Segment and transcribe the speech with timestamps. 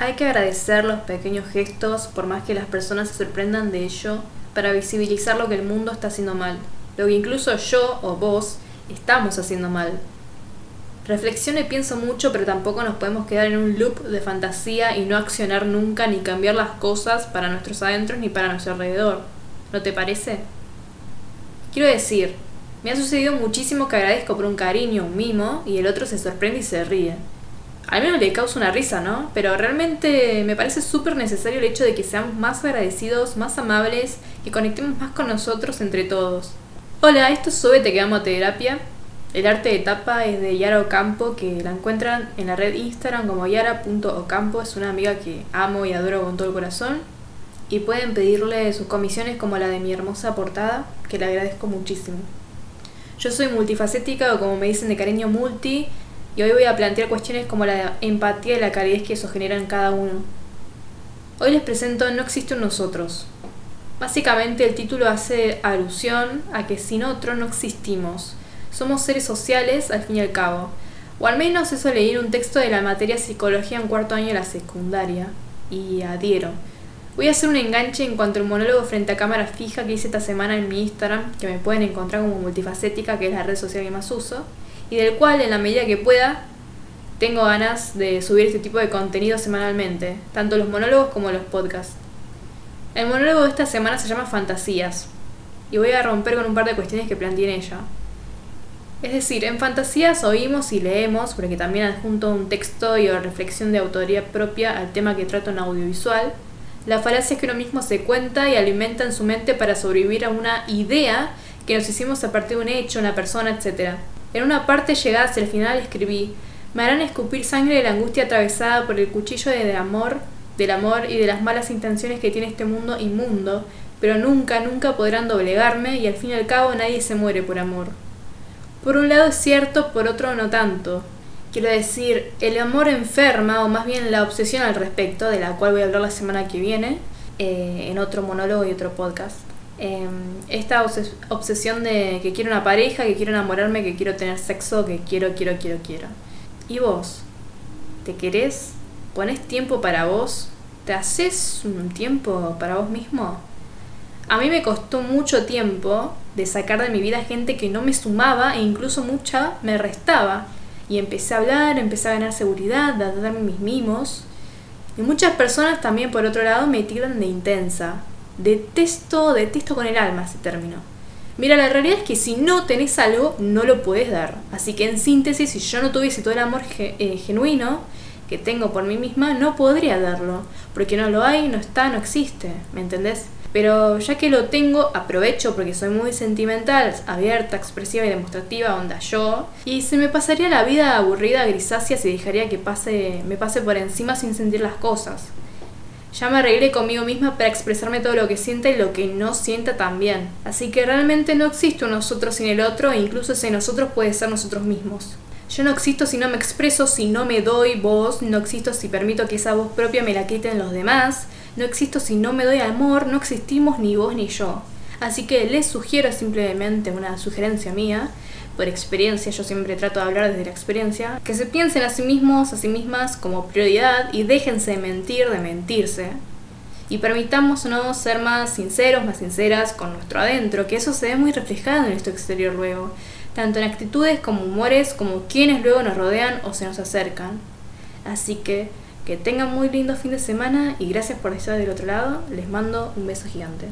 [0.00, 4.18] Hay que agradecer los pequeños gestos por más que las personas se sorprendan de ello
[4.54, 6.56] para visibilizar lo que el mundo está haciendo mal,
[6.96, 8.58] lo que incluso yo o vos
[8.88, 9.98] estamos haciendo mal.
[11.08, 15.04] Reflexiono y pienso mucho, pero tampoco nos podemos quedar en un loop de fantasía y
[15.04, 19.22] no accionar nunca ni cambiar las cosas para nuestros adentros ni para nuestro alrededor.
[19.72, 20.38] ¿No te parece?
[21.72, 22.36] Quiero decir,
[22.84, 26.18] me ha sucedido muchísimo que agradezco por un cariño, un mimo, y el otro se
[26.18, 27.16] sorprende y se ríe.
[27.88, 29.30] Al menos le causa una risa, ¿no?
[29.32, 34.18] Pero realmente me parece súper necesario el hecho de que seamos más agradecidos, más amables
[34.44, 36.52] y conectemos más con nosotros entre todos.
[37.00, 38.78] Hola, esto es Sube Te Quedamos Terapia.
[39.32, 43.26] El arte de tapa es de Yara Ocampo, que la encuentran en la red Instagram
[43.26, 44.60] como yara.ocampo.
[44.60, 46.98] Es una amiga que amo y adoro con todo el corazón.
[47.70, 52.18] Y pueden pedirle sus comisiones como la de mi hermosa portada, que le agradezco muchísimo.
[53.18, 55.88] Yo soy multifacética o como me dicen de cariño multi
[56.38, 59.56] y hoy voy a plantear cuestiones como la empatía y la calidez que eso genera
[59.56, 60.22] en cada uno.
[61.40, 63.26] Hoy les presento No existe un nosotros.
[63.98, 68.36] Básicamente el título hace alusión a que sin otro no existimos.
[68.70, 70.70] Somos seres sociales al fin y al cabo.
[71.18, 74.28] O al menos eso leí en un texto de la materia psicología en cuarto año
[74.28, 75.26] de la secundaria.
[75.72, 76.50] Y adhiero.
[77.18, 80.06] Voy a hacer un enganche en cuanto al monólogo frente a cámara fija que hice
[80.06, 83.56] esta semana en mi Instagram, que me pueden encontrar como multifacética, que es la red
[83.56, 84.44] social que más uso,
[84.88, 86.44] y del cual en la medida que pueda
[87.18, 91.94] tengo ganas de subir este tipo de contenido semanalmente, tanto los monólogos como los podcasts.
[92.94, 95.08] El monólogo de esta semana se llama Fantasías,
[95.72, 97.78] y voy a romper con un par de cuestiones que planteé en ella.
[99.02, 103.72] Es decir, en fantasías oímos y leemos, porque también adjunto un texto y o reflexión
[103.72, 106.32] de autoría propia al tema que trato en audiovisual,
[106.86, 110.24] la falacia es que uno mismo se cuenta y alimenta en su mente para sobrevivir
[110.24, 111.32] a una idea
[111.66, 113.96] que nos hicimos a partir de un hecho, una persona, etc.
[114.32, 116.34] En una parte llegada hacia el final escribí,
[116.74, 120.18] me harán escupir sangre de la angustia atravesada por el cuchillo de amor,
[120.56, 123.64] del amor y de las malas intenciones que tiene este mundo inmundo,
[124.00, 127.58] pero nunca, nunca podrán doblegarme y al fin y al cabo nadie se muere por
[127.58, 127.88] amor.
[128.84, 131.02] Por un lado es cierto, por otro no tanto.
[131.58, 135.72] Quiero decir, el amor enferma, o más bien la obsesión al respecto, de la cual
[135.72, 136.98] voy a hablar la semana que viene,
[137.40, 139.38] eh, en otro monólogo y otro podcast.
[139.76, 140.08] Em,
[140.48, 140.86] esta
[141.30, 145.34] obsesión de que quiero una pareja, que quiero enamorarme, que quiero tener sexo, que quiero,
[145.34, 146.06] quiero, quiero, quiero.
[146.68, 147.22] ¿Y vos?
[148.04, 148.74] ¿Te querés?
[149.12, 150.50] ¿Pones tiempo para vos?
[150.84, 153.36] ¿Te haces un tiempo para vos mismo?
[154.28, 157.94] A mí me costó mucho tiempo de sacar de mi vida gente que no me
[157.94, 160.46] sumaba e incluso mucha me restaba
[160.88, 164.24] y empecé a hablar, empecé a ganar seguridad, a darme mis mimos.
[164.96, 168.02] Y muchas personas también, por otro lado, me tiran de intensa.
[168.38, 170.76] Detesto, detesto con el alma ese término.
[171.36, 174.38] Mira, la realidad es que si no tenés algo, no lo puedes dar.
[174.50, 177.80] Así que en síntesis, si yo no tuviese todo el amor eh, genuino
[178.28, 180.42] que tengo por mí misma, no podría darlo.
[180.74, 182.52] Porque no lo hay, no está, no existe.
[182.72, 183.26] ¿Me entendés?
[183.58, 189.00] Pero ya que lo tengo, aprovecho porque soy muy sentimental, abierta, expresiva y demostrativa, onda
[189.00, 189.48] yo.
[189.64, 193.76] Y se me pasaría la vida aburrida, grisácea, si dejaría que pase, me pase por
[193.76, 195.24] encima sin sentir las cosas.
[196.14, 199.34] Ya me arreglé conmigo misma para expresarme todo lo que sienta y lo que no
[199.34, 200.28] sienta también.
[200.44, 204.14] Así que realmente no existe un nosotros sin el otro e incluso ese nosotros puede
[204.14, 205.16] ser nosotros mismos.
[205.50, 208.86] Yo no existo si no me expreso, si no me doy voz, no existo si
[208.86, 211.26] permito que esa voz propia me la quiten los demás,
[211.58, 214.62] no existo si no me doy amor, no existimos ni vos ni yo.
[215.00, 218.10] Así que les sugiero simplemente una sugerencia mía,
[218.56, 222.02] por experiencia, yo siempre trato de hablar desde la experiencia, que se piensen a sí
[222.02, 226.10] mismos, a sí mismas como prioridad y déjense de mentir, de mentirse.
[226.88, 231.32] Y permitámonos ser más sinceros, más sinceras con nuestro adentro, que eso se ve muy
[231.32, 232.90] reflejado en nuestro exterior luego
[233.38, 237.38] tanto en actitudes como humores, como quienes luego nos rodean o se nos acercan.
[238.04, 238.68] Así que
[239.08, 242.20] que tengan muy lindo fin de semana y gracias por estar del otro lado.
[242.30, 243.66] Les mando un beso gigante.